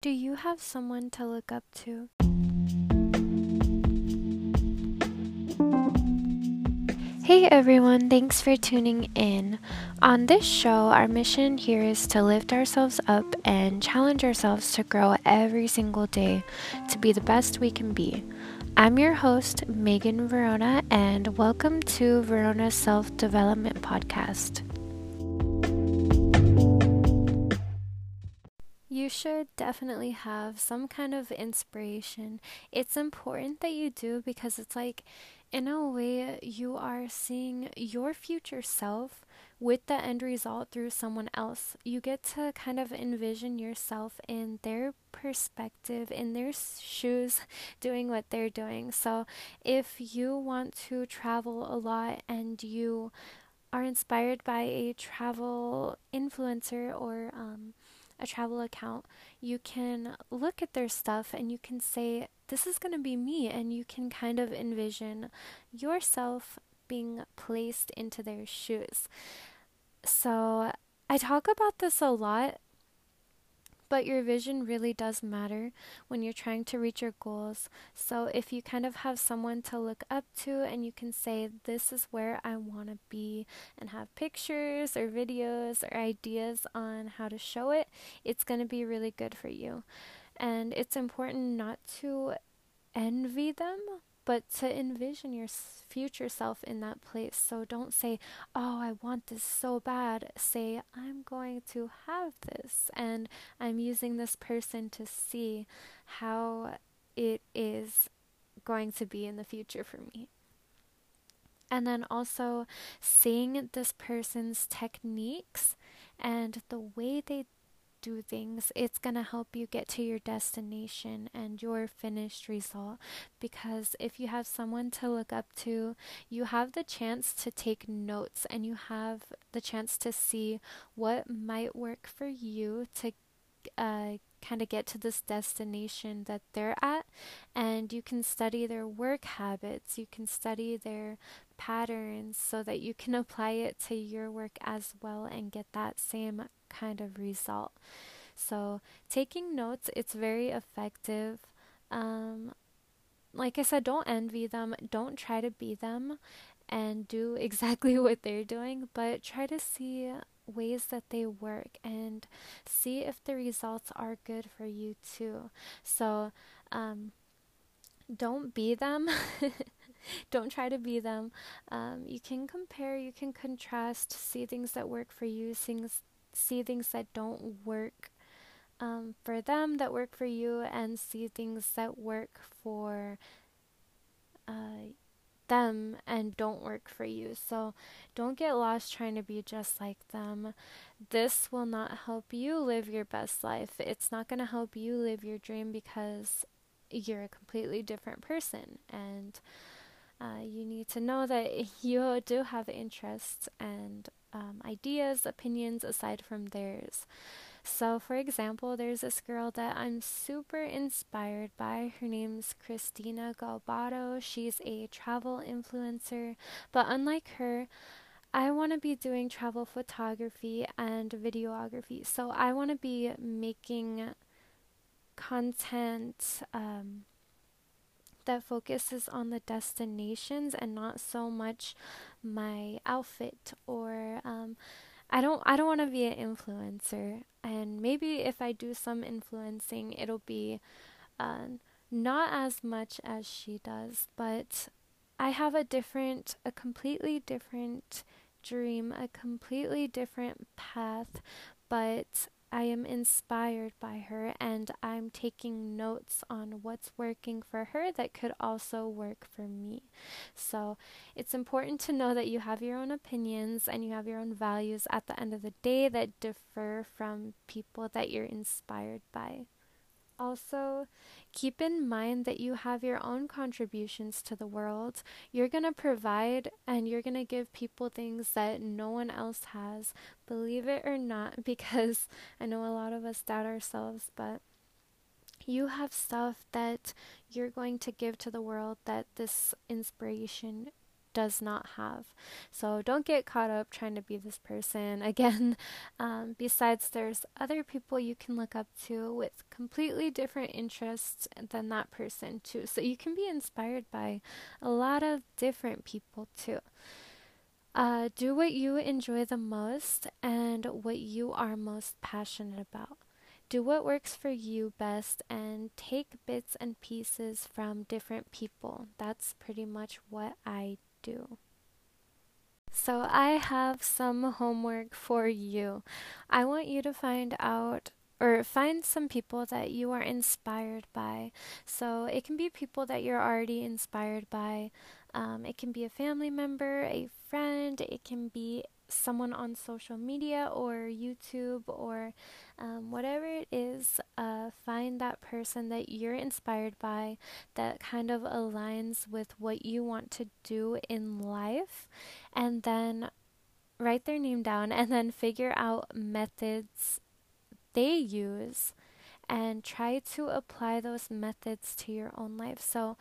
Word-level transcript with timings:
Do 0.00 0.10
you 0.10 0.36
have 0.36 0.62
someone 0.62 1.10
to 1.10 1.26
look 1.26 1.50
up 1.50 1.64
to? 1.82 2.08
Hey 7.24 7.48
everyone, 7.48 8.08
thanks 8.08 8.40
for 8.40 8.56
tuning 8.56 9.10
in. 9.16 9.58
On 10.00 10.26
this 10.26 10.44
show, 10.44 10.70
our 10.70 11.08
mission 11.08 11.58
here 11.58 11.82
is 11.82 12.06
to 12.14 12.22
lift 12.22 12.52
ourselves 12.52 13.00
up 13.08 13.26
and 13.44 13.82
challenge 13.82 14.22
ourselves 14.22 14.70
to 14.74 14.84
grow 14.84 15.16
every 15.26 15.66
single 15.66 16.06
day 16.06 16.44
to 16.90 16.98
be 17.00 17.10
the 17.10 17.20
best 17.20 17.58
we 17.58 17.72
can 17.72 17.92
be. 17.92 18.22
I'm 18.76 19.00
your 19.00 19.14
host, 19.14 19.66
Megan 19.66 20.28
Verona, 20.28 20.84
and 20.92 21.36
welcome 21.36 21.82
to 21.98 22.22
Verona's 22.22 22.76
Self 22.76 23.16
Development 23.16 23.82
Podcast. 23.82 24.62
You 29.08 29.10
should 29.10 29.46
definitely 29.56 30.10
have 30.10 30.60
some 30.60 30.86
kind 30.86 31.14
of 31.14 31.32
inspiration. 31.32 32.38
It's 32.70 32.94
important 32.94 33.60
that 33.60 33.72
you 33.72 33.88
do 33.88 34.20
because 34.20 34.58
it's 34.58 34.76
like, 34.76 35.02
in 35.50 35.66
a 35.66 35.88
way, 35.88 36.38
you 36.42 36.76
are 36.76 37.06
seeing 37.08 37.70
your 37.74 38.12
future 38.12 38.60
self 38.60 39.24
with 39.58 39.86
the 39.86 39.94
end 39.94 40.22
result 40.22 40.68
through 40.70 40.90
someone 40.90 41.30
else. 41.32 41.74
You 41.84 42.02
get 42.02 42.22
to 42.34 42.52
kind 42.54 42.78
of 42.78 42.92
envision 42.92 43.58
yourself 43.58 44.20
in 44.28 44.58
their 44.60 44.92
perspective, 45.10 46.12
in 46.12 46.34
their 46.34 46.52
shoes, 46.52 47.40
doing 47.80 48.08
what 48.10 48.28
they're 48.28 48.50
doing. 48.50 48.92
So, 48.92 49.24
if 49.64 50.14
you 50.14 50.36
want 50.36 50.74
to 50.88 51.06
travel 51.06 51.66
a 51.74 51.78
lot 51.80 52.22
and 52.28 52.62
you 52.62 53.10
are 53.72 53.84
inspired 53.84 54.44
by 54.44 54.60
a 54.60 54.92
travel 54.92 55.96
influencer 56.12 56.92
or 56.94 57.30
um, 57.32 57.72
a 58.20 58.26
travel 58.26 58.60
account, 58.60 59.04
you 59.40 59.58
can 59.58 60.16
look 60.30 60.62
at 60.62 60.74
their 60.74 60.88
stuff 60.88 61.32
and 61.32 61.50
you 61.50 61.58
can 61.58 61.80
say, 61.80 62.28
This 62.48 62.66
is 62.66 62.78
going 62.78 62.92
to 62.92 62.98
be 62.98 63.16
me. 63.16 63.48
And 63.48 63.72
you 63.72 63.84
can 63.84 64.10
kind 64.10 64.38
of 64.38 64.52
envision 64.52 65.30
yourself 65.72 66.58
being 66.88 67.22
placed 67.36 67.90
into 67.90 68.22
their 68.22 68.46
shoes. 68.46 69.08
So 70.04 70.72
I 71.10 71.18
talk 71.18 71.48
about 71.48 71.78
this 71.78 72.00
a 72.00 72.10
lot 72.10 72.58
but 73.88 74.06
your 74.06 74.22
vision 74.22 74.64
really 74.64 74.92
does 74.92 75.22
matter 75.22 75.72
when 76.08 76.22
you're 76.22 76.32
trying 76.32 76.64
to 76.64 76.78
reach 76.78 77.02
your 77.02 77.14
goals. 77.20 77.68
So 77.94 78.30
if 78.34 78.52
you 78.52 78.62
kind 78.62 78.84
of 78.84 78.96
have 78.96 79.18
someone 79.18 79.62
to 79.62 79.78
look 79.78 80.04
up 80.10 80.24
to 80.44 80.62
and 80.62 80.84
you 80.84 80.92
can 80.92 81.12
say, 81.12 81.48
This 81.64 81.92
is 81.92 82.06
where 82.10 82.40
I 82.44 82.56
want 82.56 82.88
to 82.88 82.98
be, 83.08 83.46
and 83.78 83.90
have 83.90 84.14
pictures 84.14 84.96
or 84.96 85.08
videos 85.08 85.82
or 85.82 85.96
ideas 85.96 86.66
on 86.74 87.12
how 87.18 87.28
to 87.28 87.38
show 87.38 87.70
it, 87.70 87.88
it's 88.24 88.44
going 88.44 88.60
to 88.60 88.66
be 88.66 88.84
really 88.84 89.12
good 89.16 89.34
for 89.34 89.48
you. 89.48 89.82
And 90.36 90.72
it's 90.74 90.96
important 90.96 91.56
not 91.56 91.78
to 92.00 92.34
envy 92.94 93.52
them, 93.52 93.78
but 94.28 94.46
to 94.50 94.70
envision 94.70 95.32
your 95.32 95.48
future 95.48 96.28
self 96.28 96.62
in 96.62 96.80
that 96.80 97.00
place. 97.00 97.34
So 97.34 97.64
don't 97.64 97.94
say, 97.94 98.18
Oh, 98.54 98.78
I 98.78 98.92
want 99.00 99.28
this 99.28 99.42
so 99.42 99.80
bad. 99.80 100.32
Say, 100.36 100.82
I'm 100.94 101.22
going 101.22 101.62
to 101.72 101.90
have 102.06 102.34
this, 102.42 102.90
and 102.92 103.26
I'm 103.58 103.78
using 103.78 104.18
this 104.18 104.36
person 104.36 104.90
to 104.90 105.06
see 105.06 105.66
how 106.20 106.76
it 107.16 107.40
is 107.54 108.10
going 108.66 108.92
to 108.92 109.06
be 109.06 109.24
in 109.24 109.36
the 109.36 109.44
future 109.44 109.82
for 109.82 109.96
me. 109.96 110.28
And 111.70 111.86
then 111.86 112.04
also 112.10 112.66
seeing 113.00 113.70
this 113.72 113.94
person's 113.96 114.66
techniques 114.68 115.74
and 116.20 116.60
the 116.68 116.80
way 116.80 117.22
they 117.24 117.46
do 118.00 118.22
things, 118.22 118.72
it's 118.74 118.98
going 118.98 119.14
to 119.14 119.22
help 119.22 119.54
you 119.54 119.66
get 119.66 119.88
to 119.88 120.02
your 120.02 120.18
destination 120.18 121.28
and 121.34 121.62
your 121.62 121.86
finished 121.86 122.48
result. 122.48 122.98
Because 123.40 123.96
if 123.98 124.18
you 124.18 124.28
have 124.28 124.46
someone 124.46 124.90
to 124.92 125.08
look 125.08 125.32
up 125.32 125.52
to, 125.56 125.96
you 126.28 126.44
have 126.44 126.72
the 126.72 126.84
chance 126.84 127.32
to 127.34 127.50
take 127.50 127.88
notes 127.88 128.46
and 128.50 128.64
you 128.64 128.74
have 128.74 129.22
the 129.52 129.60
chance 129.60 129.96
to 129.98 130.12
see 130.12 130.60
what 130.94 131.28
might 131.28 131.74
work 131.74 132.06
for 132.06 132.26
you 132.26 132.86
to 132.94 133.12
uh, 133.76 134.18
kind 134.40 134.62
of 134.62 134.68
get 134.68 134.86
to 134.86 134.98
this 134.98 135.20
destination 135.20 136.24
that 136.24 136.42
they're 136.52 136.76
at. 136.82 137.06
And 137.54 137.92
you 137.92 138.02
can 138.02 138.22
study 138.22 138.66
their 138.66 138.86
work 138.86 139.24
habits, 139.24 139.98
you 139.98 140.06
can 140.10 140.26
study 140.26 140.76
their 140.76 141.18
patterns 141.56 142.36
so 142.36 142.62
that 142.62 142.80
you 142.80 142.94
can 142.94 143.14
apply 143.22 143.50
it 143.50 143.78
to 143.88 143.94
your 143.94 144.30
work 144.30 144.58
as 144.62 144.94
well 145.02 145.24
and 145.24 145.52
get 145.52 145.66
that 145.72 145.98
same 145.98 146.48
kind 146.68 147.00
of 147.00 147.18
result. 147.18 147.72
So, 148.36 148.80
taking 149.10 149.54
notes, 149.56 149.90
it's 149.96 150.12
very 150.14 150.50
effective. 150.50 151.40
Um, 151.90 152.52
like 153.32 153.58
I 153.58 153.62
said, 153.62 153.84
don't 153.84 154.08
envy 154.08 154.46
them, 154.46 154.74
don't 154.90 155.16
try 155.16 155.40
to 155.40 155.50
be 155.50 155.74
them 155.74 156.18
and 156.68 157.08
do 157.08 157.34
exactly 157.40 157.98
what 157.98 158.22
they're 158.22 158.44
doing, 158.44 158.88
but 158.94 159.22
try 159.22 159.46
to 159.46 159.58
see 159.58 160.12
ways 160.46 160.86
that 160.86 161.04
they 161.10 161.26
work 161.26 161.78
and 161.84 162.26
see 162.66 163.00
if 163.00 163.22
the 163.24 163.34
results 163.34 163.90
are 163.96 164.16
good 164.24 164.46
for 164.56 164.66
you 164.66 164.94
too. 165.02 165.50
So, 165.82 166.32
um, 166.72 167.12
don't 168.14 168.54
be 168.54 168.74
them. 168.74 169.08
don't 170.30 170.50
try 170.50 170.68
to 170.68 170.78
be 170.78 171.00
them. 171.00 171.32
Um, 171.70 172.04
you 172.06 172.20
can 172.20 172.46
compare, 172.46 172.96
you 172.96 173.12
can 173.12 173.32
contrast, 173.32 174.12
see 174.12 174.46
things 174.46 174.72
that 174.72 174.88
work 174.88 175.10
for 175.10 175.26
you, 175.26 175.54
things 175.54 176.00
see 176.38 176.62
things 176.62 176.88
that 176.88 177.12
don't 177.12 177.64
work 177.64 178.10
um, 178.80 179.14
for 179.24 179.40
them 179.40 179.78
that 179.78 179.92
work 179.92 180.16
for 180.16 180.26
you 180.26 180.62
and 180.62 180.98
see 180.98 181.28
things 181.28 181.72
that 181.74 181.98
work 181.98 182.40
for 182.62 183.18
uh, 184.46 184.92
them 185.48 185.96
and 186.06 186.36
don't 186.36 186.62
work 186.62 186.88
for 186.88 187.04
you. 187.04 187.34
So 187.34 187.74
don't 188.14 188.38
get 188.38 188.52
lost 188.52 188.92
trying 188.92 189.16
to 189.16 189.22
be 189.22 189.42
just 189.42 189.80
like 189.80 190.08
them. 190.08 190.54
This 191.10 191.50
will 191.50 191.66
not 191.66 191.98
help 192.06 192.32
you 192.32 192.58
live 192.58 192.88
your 192.88 193.04
best 193.04 193.42
life. 193.42 193.72
It's 193.78 194.12
not 194.12 194.28
going 194.28 194.38
to 194.38 194.46
help 194.46 194.76
you 194.76 194.94
live 194.94 195.24
your 195.24 195.38
dream 195.38 195.72
because 195.72 196.44
you're 196.90 197.24
a 197.24 197.28
completely 197.28 197.82
different 197.82 198.20
person 198.20 198.78
and 198.90 199.40
uh, 200.20 200.42
you 200.42 200.64
need 200.64 200.88
to 200.88 201.00
know 201.00 201.26
that 201.26 201.50
you 201.82 202.20
do 202.24 202.42
have 202.42 202.68
interests 202.68 203.48
and 203.58 204.08
um, 204.32 204.60
ideas, 204.64 205.24
opinions 205.24 205.84
aside 205.84 206.22
from 206.26 206.46
theirs. 206.46 207.06
So, 207.62 207.98
for 207.98 208.16
example, 208.16 208.76
there's 208.76 209.02
this 209.02 209.20
girl 209.20 209.50
that 209.52 209.76
I'm 209.76 210.00
super 210.00 210.62
inspired 210.62 211.50
by. 211.58 211.92
Her 212.00 212.06
name's 212.06 212.54
Christina 212.64 213.34
Galbato. 213.38 214.22
She's 214.22 214.60
a 214.64 214.86
travel 214.86 215.42
influencer, 215.46 216.36
but 216.72 216.86
unlike 216.88 217.28
her, 217.38 217.68
I 218.32 218.50
want 218.50 218.72
to 218.72 218.78
be 218.78 218.94
doing 218.94 219.28
travel 219.28 219.64
photography 219.64 220.66
and 220.76 221.10
videography. 221.10 222.06
So, 222.06 222.30
I 222.30 222.52
want 222.52 222.70
to 222.70 222.76
be 222.76 223.12
making 223.18 224.10
content 225.16 226.42
um, 226.54 227.04
that 228.28 228.44
focuses 228.44 229.08
on 229.08 229.30
the 229.30 229.40
destinations 229.40 230.54
and 230.54 230.74
not 230.74 231.00
so 231.00 231.30
much 231.30 231.74
my 232.22 232.78
outfit 232.84 233.54
or 233.66 234.20
um, 234.22 234.54
I 235.08 235.22
don't 235.22 235.42
I 235.46 235.56
don't 235.56 235.66
want 235.66 235.80
to 235.80 235.86
be 235.86 236.04
an 236.04 236.14
influencer. 236.14 237.22
And 237.42 237.80
maybe 237.80 238.16
if 238.18 238.42
I 238.42 238.52
do 238.52 238.74
some 238.74 239.02
influencing 239.02 239.94
it'll 239.94 240.22
be 240.26 240.60
uh, 241.18 241.56
not 241.90 242.28
as 242.30 242.62
much 242.62 243.00
as 243.02 243.26
she 243.26 243.60
does 243.64 244.08
but 244.14 244.68
I 245.18 245.30
have 245.30 245.54
a 245.54 245.64
different 245.64 246.36
a 246.44 246.52
completely 246.52 247.20
different 247.20 248.04
dream 248.42 248.92
a 248.92 249.08
completely 249.08 249.88
different 249.88 250.46
path 250.54 251.22
but 251.70 252.28
I 252.50 252.62
am 252.62 252.86
inspired 252.86 253.72
by 253.78 253.98
her 254.08 254.34
and 254.40 254.70
I'm 254.82 255.10
taking 255.10 255.76
notes 255.76 256.24
on 256.30 256.60
what's 256.62 256.90
working 256.96 257.42
for 257.42 257.66
her 257.66 257.92
that 257.92 258.14
could 258.14 258.32
also 258.40 258.88
work 258.88 259.26
for 259.30 259.42
me. 259.42 259.82
So 260.34 260.78
it's 261.14 261.34
important 261.34 261.78
to 261.80 261.92
know 261.92 262.14
that 262.14 262.28
you 262.28 262.40
have 262.40 262.62
your 262.62 262.78
own 262.78 262.90
opinions 262.90 263.68
and 263.68 263.84
you 263.84 263.92
have 263.92 264.06
your 264.06 264.18
own 264.18 264.32
values 264.32 264.86
at 264.90 265.06
the 265.06 265.18
end 265.20 265.34
of 265.34 265.42
the 265.42 265.52
day 265.62 265.88
that 265.88 266.18
differ 266.20 266.86
from 266.96 267.34
people 267.46 267.88
that 267.92 268.10
you're 268.10 268.24
inspired 268.24 269.02
by. 269.12 269.46
Also, 270.18 270.86
keep 271.32 271.60
in 271.60 271.88
mind 271.88 272.24
that 272.24 272.40
you 272.40 272.54
have 272.54 272.82
your 272.82 273.04
own 273.04 273.28
contributions 273.28 274.20
to 274.22 274.34
the 274.34 274.46
world. 274.46 275.02
You're 275.30 275.48
going 275.48 275.64
to 275.64 275.72
provide 275.72 276.50
and 276.66 276.88
you're 276.88 277.02
going 277.02 277.14
to 277.14 277.24
give 277.24 277.52
people 277.52 277.88
things 277.88 278.30
that 278.34 278.60
no 278.60 278.90
one 278.90 279.10
else 279.10 279.44
has. 279.52 279.94
Believe 280.26 280.66
it 280.66 280.82
or 280.84 280.98
not, 280.98 281.44
because 281.44 282.08
I 282.40 282.46
know 282.46 282.64
a 282.64 282.74
lot 282.74 282.92
of 282.92 283.04
us 283.04 283.22
doubt 283.22 283.46
ourselves, 283.46 284.10
but 284.16 284.40
you 285.46 285.68
have 285.68 285.92
stuff 285.92 286.44
that 286.52 286.92
you're 287.30 287.50
going 287.50 287.78
to 287.78 287.92
give 287.92 288.18
to 288.18 288.30
the 288.30 288.42
world 288.42 288.78
that 288.84 289.06
this 289.16 289.54
inspiration 289.68 290.68
does 291.12 291.42
not 291.42 291.70
have. 291.76 292.06
So 292.50 292.82
don't 292.82 293.06
get 293.06 293.26
caught 293.26 293.50
up 293.50 293.70
trying 293.70 293.94
to 293.94 294.02
be 294.02 294.16
this 294.16 294.38
person. 294.38 295.02
Again, 295.08 295.56
um, 295.98 296.34
besides, 296.38 296.88
there's 296.88 297.24
other 297.38 297.62
people 297.62 297.98
you 297.98 298.14
can 298.14 298.36
look 298.36 298.54
up 298.54 298.68
to 298.86 299.12
with 299.12 299.44
completely 299.50 300.10
different 300.10 300.50
interests 300.54 301.28
than 301.50 301.68
that 301.70 301.90
person, 301.90 302.40
too. 302.42 302.66
So 302.66 302.80
you 302.80 302.96
can 302.96 303.14
be 303.14 303.28
inspired 303.28 303.84
by 303.90 304.20
a 304.62 304.68
lot 304.70 305.02
of 305.02 305.22
different 305.36 305.84
people, 305.84 306.28
too. 306.36 306.58
Uh, 307.74 308.08
do 308.16 308.34
what 308.34 308.52
you 308.52 308.76
enjoy 308.76 309.24
the 309.24 309.36
most 309.36 310.08
and 310.22 310.64
what 310.66 310.98
you 310.98 311.32
are 311.32 311.56
most 311.56 312.00
passionate 312.00 312.60
about. 312.60 312.98
Do 313.48 313.62
what 313.62 313.84
works 313.84 314.14
for 314.14 314.28
you 314.30 314.74
best 314.78 315.22
and 315.30 315.70
take 315.76 316.08
bits 316.26 316.54
and 316.60 316.78
pieces 316.80 317.48
from 317.50 317.84
different 317.84 318.30
people. 318.30 318.88
That's 318.98 319.34
pretty 319.38 319.64
much 319.64 320.00
what 320.10 320.34
I 320.44 320.76
do. 321.08 321.38
So, 322.72 323.06
I 323.08 323.30
have 323.32 323.82
some 323.82 324.22
homework 324.22 324.94
for 324.94 325.26
you. 325.26 325.82
I 326.30 326.44
want 326.44 326.68
you 326.68 326.80
to 326.82 326.92
find 326.92 327.34
out 327.40 327.90
or 328.20 328.44
find 328.44 328.84
some 328.84 329.08
people 329.08 329.46
that 329.46 329.70
you 329.70 329.90
are 329.92 330.02
inspired 330.02 330.86
by. 330.92 331.32
So, 331.66 332.04
it 332.04 332.24
can 332.24 332.36
be 332.36 332.50
people 332.50 332.86
that 332.86 333.02
you're 333.02 333.22
already 333.22 333.64
inspired 333.64 334.28
by. 334.30 334.70
Um, 335.14 335.46
it 335.46 335.56
can 335.56 335.72
be 335.72 335.84
a 335.84 335.90
family 335.90 336.30
member, 336.30 336.82
a 336.82 337.08
friend, 337.28 337.80
it 337.80 338.04
can 338.04 338.28
be 338.28 338.64
someone 338.88 339.32
on 339.32 339.54
social 339.54 339.96
media 339.96 340.50
or 340.52 340.88
YouTube 340.88 341.62
or 341.66 342.12
um, 342.58 342.90
whatever 342.90 343.26
it 343.26 343.48
is, 343.52 344.00
uh, 344.16 344.50
find 344.64 345.00
that 345.00 345.20
person 345.20 345.68
that 345.68 345.88
you're 345.90 346.14
inspired 346.14 346.78
by 346.78 347.18
that 347.54 347.80
kind 347.80 348.10
of 348.10 348.22
aligns 348.22 349.06
with 349.06 349.34
what 349.38 349.64
you 349.64 349.84
want 349.84 350.10
to 350.12 350.26
do 350.42 350.78
in 350.88 351.20
life, 351.20 351.86
and 352.34 352.62
then 352.62 353.10
write 353.78 354.04
their 354.06 354.18
name 354.18 354.42
down 354.42 354.72
and 354.72 354.90
then 354.90 355.10
figure 355.10 355.52
out 355.56 355.94
methods 355.94 357.00
they 357.74 357.94
use 357.94 358.72
and 359.28 359.62
try 359.62 360.00
to 360.00 360.26
apply 360.28 360.80
those 360.80 361.10
methods 361.10 361.74
to 361.76 361.92
your 361.92 362.10
own 362.16 362.36
life. 362.36 362.60
So, 362.60 362.96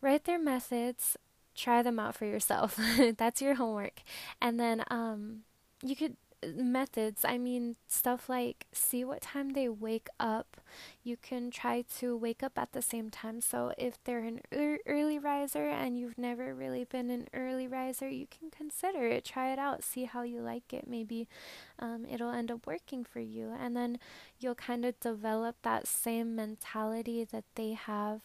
write 0.00 0.24
their 0.24 0.38
methods 0.38 1.16
try 1.54 1.82
them 1.82 1.98
out 1.98 2.14
for 2.14 2.24
yourself. 2.24 2.78
That's 3.16 3.42
your 3.42 3.54
homework. 3.54 4.02
And 4.40 4.58
then 4.58 4.84
um, 4.90 5.40
you 5.82 5.96
could 5.96 6.16
methods. 6.56 7.24
I 7.24 7.38
mean 7.38 7.76
stuff 7.86 8.28
like 8.28 8.66
see 8.72 9.04
what 9.04 9.20
time 9.20 9.50
they 9.50 9.68
wake 9.68 10.08
up. 10.18 10.56
You 11.02 11.16
can 11.16 11.50
try 11.50 11.84
to 11.98 12.16
wake 12.16 12.42
up 12.42 12.56
at 12.56 12.72
the 12.72 12.82
same 12.82 13.10
time. 13.10 13.40
So 13.40 13.72
if 13.76 14.02
they're 14.04 14.24
an 14.24 14.40
er- 14.54 14.78
early 14.86 15.18
riser 15.18 15.68
and 15.68 15.98
you've 15.98 16.18
never 16.18 16.54
really 16.54 16.84
been 16.84 17.10
an 17.10 17.28
early 17.34 17.66
riser 17.66 18.08
you 18.08 18.26
can 18.26 18.50
consider 18.50 19.06
it. 19.06 19.24
Try 19.24 19.52
it 19.52 19.58
out. 19.58 19.84
See 19.84 20.04
how 20.04 20.22
you 20.22 20.40
like 20.40 20.72
it. 20.72 20.88
Maybe 20.88 21.28
um, 21.78 22.06
it'll 22.10 22.30
end 22.30 22.50
up 22.50 22.66
working 22.66 23.04
for 23.04 23.20
you. 23.20 23.52
And 23.58 23.76
then 23.76 23.98
you'll 24.38 24.54
kind 24.54 24.84
of 24.84 24.98
develop 25.00 25.56
that 25.62 25.86
same 25.86 26.34
mentality 26.34 27.24
that 27.24 27.44
they 27.54 27.72
have 27.72 28.20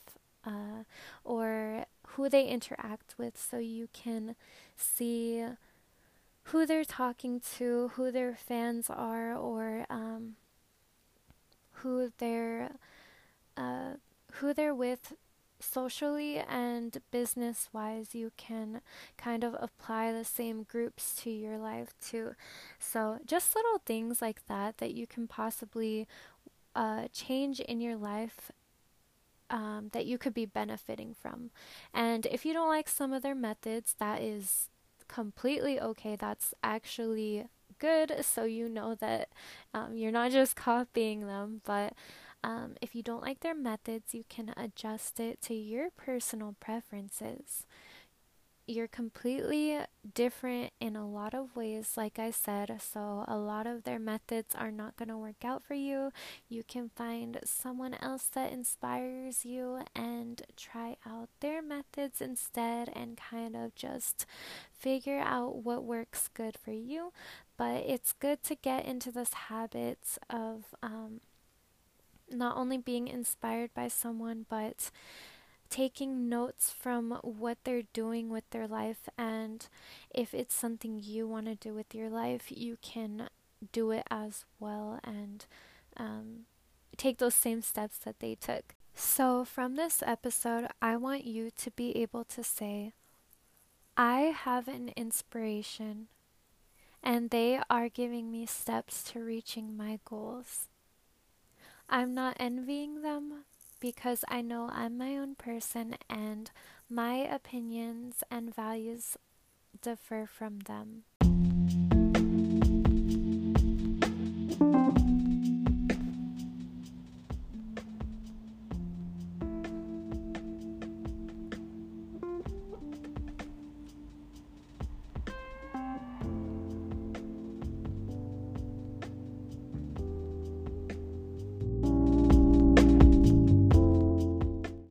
uh, 0.46 0.84
or 1.24 1.86
who 2.10 2.30
they 2.30 2.48
interact 2.48 3.16
with 3.18 3.38
so 3.38 3.58
you 3.58 3.88
can 3.94 4.36
see 4.76 5.46
who 6.50 6.66
they're 6.66 6.86
talking 6.86 7.42
to, 7.58 7.92
who 7.96 8.12
their 8.12 8.36
fans 8.36 8.90
are, 8.90 9.36
or 9.36 9.86
um, 9.90 10.36
who 11.72 12.12
they're 12.18 12.72
uh, 13.58 13.94
who 14.34 14.54
they're 14.54 14.76
with 14.76 15.14
socially 15.60 16.38
and 16.38 16.98
business 17.12 17.70
wise 17.72 18.14
you 18.14 18.30
can 18.36 18.82
kind 19.18 19.44
of 19.44 19.56
apply 19.60 20.12
the 20.12 20.26
same 20.26 20.64
groups 20.64 21.16
to 21.16 21.30
your 21.30 21.58
life 21.58 21.94
too. 22.02 22.36
So 22.78 23.20
just 23.26 23.56
little 23.56 23.80
things 23.86 24.22
like 24.22 24.46
that 24.48 24.78
that 24.78 24.94
you 24.94 25.08
can 25.08 25.28
possibly 25.28 26.08
uh, 26.76 27.08
change 27.14 27.60
in 27.62 27.80
your 27.80 27.96
life 27.96 28.52
um, 29.50 29.90
that 29.94 30.06
you 30.06 30.18
could 30.18 30.34
be 30.34 30.46
benefiting 30.46 31.14
from. 31.14 31.52
And 31.94 32.26
if 32.28 32.46
you 32.46 32.54
don't 32.54 32.70
like 32.70 32.90
some 32.90 33.14
of 33.14 33.22
their 33.22 33.36
methods, 33.36 33.96
that 34.00 34.22
is 34.22 34.70
completely 35.08 35.80
okay. 35.80 36.16
That's 36.16 36.54
actually 36.64 37.46
good, 37.80 38.24
so 38.24 38.46
you 38.46 38.70
know 38.70 38.96
that 38.96 39.30
um, 39.74 39.96
you're 39.96 40.12
not 40.12 40.32
just 40.32 40.56
copying 40.56 41.28
them, 41.28 41.62
but 41.66 41.94
um, 42.44 42.76
if 42.82 42.96
you 42.96 43.02
don't 43.02 43.24
like 43.24 43.40
their 43.40 43.56
methods, 43.56 44.14
you 44.14 44.24
can 44.30 44.54
adjust 44.56 45.20
it 45.20 45.42
to 45.42 45.54
your 45.54 45.90
personal 45.90 46.56
preferences 46.60 47.66
you're 48.68 48.88
completely 48.88 49.78
different 50.14 50.72
in 50.80 50.96
a 50.96 51.08
lot 51.08 51.34
of 51.34 51.56
ways, 51.56 51.94
like 51.96 52.18
I 52.18 52.32
said. 52.32 52.76
So, 52.82 53.24
a 53.28 53.38
lot 53.38 53.68
of 53.68 53.84
their 53.84 54.00
methods 54.00 54.56
are 54.56 54.72
not 54.72 54.98
going 54.98 55.10
to 55.10 55.18
work 55.18 55.46
out 55.46 55.62
for 55.62 55.76
you. 55.76 56.12
You 56.50 56.64
can 56.68 56.90
find 56.90 57.40
someone 57.44 57.96
else 58.02 58.26
that 58.34 58.52
inspires 58.52 59.46
you 59.46 59.82
and 59.96 60.42
try 60.58 60.98
out 61.06 61.30
their 61.42 61.62
methods 61.62 62.22
instead 62.22 62.90
and 62.96 63.18
kind 63.18 63.56
of 63.56 63.76
just 63.76 64.26
figure 64.72 65.20
out 65.20 65.58
what 65.58 65.84
works 65.84 66.28
good 66.34 66.58
for 66.58 66.72
you. 66.72 67.12
But 67.58 67.84
it's 67.86 68.14
good 68.14 68.44
to 68.44 68.56
get 68.56 68.86
into 68.86 69.12
this 69.12 69.34
habit 69.34 70.18
of 70.30 70.74
um, 70.82 71.22
not 72.32 72.58
only 72.58 72.78
being 72.78 73.08
inspired 73.08 73.74
by 73.74 73.88
someone, 73.88 74.46
but 74.50 74.90
taking 75.70 76.30
notes 76.30 76.74
from 76.78 77.12
what 77.22 77.58
they're 77.64 77.84
doing 77.94 78.30
with 78.30 78.50
their 78.52 78.68
life 78.68 79.10
and 79.18 79.68
if 80.14 80.34
it's 80.34 80.56
something 80.56 81.00
you 81.02 81.28
want 81.28 81.46
to 81.48 81.56
do 81.56 81.74
with 81.74 81.94
your 81.94 82.10
life 82.10 82.46
you 82.50 82.78
can 82.82 83.30
do 83.72 83.92
it 83.92 84.04
as 84.10 84.46
well 84.60 85.00
and 85.04 85.46
um, 85.98 86.42
take 86.98 87.18
those 87.18 87.36
same 87.36 87.62
steps 87.62 87.98
that 88.00 88.20
they 88.20 88.36
took. 88.36 88.76
So 88.94 89.44
from 89.44 89.76
this 89.76 90.02
episode 90.06 90.68
i 90.82 90.96
want 90.96 91.26
you 91.26 91.52
to 91.58 91.72
be 91.72 91.98
able 91.98 92.24
to 92.26 92.44
say 92.44 92.94
i 93.98 94.34
have 94.36 94.68
an 94.68 94.92
inspiration 94.96 96.08
and 97.06 97.30
they 97.30 97.60
are 97.70 97.88
giving 97.88 98.32
me 98.32 98.48
steps 98.48 99.04
to 99.04 99.24
reaching 99.24 99.78
my 99.78 100.00
goals. 100.04 100.68
I'm 101.88 102.16
not 102.16 102.36
envying 102.40 103.04
them 103.04 103.46
because 103.80 104.24
I 104.28 104.42
know 104.42 104.70
I'm 104.72 104.98
my 104.98 105.18
own 105.18 105.36
person 105.36 105.96
and 106.10 106.52
my 106.90 107.16
opinions 107.16 108.24
and 108.30 108.54
values 108.54 109.18
differ 109.82 110.28
from 110.32 110.60
them. 110.60 111.04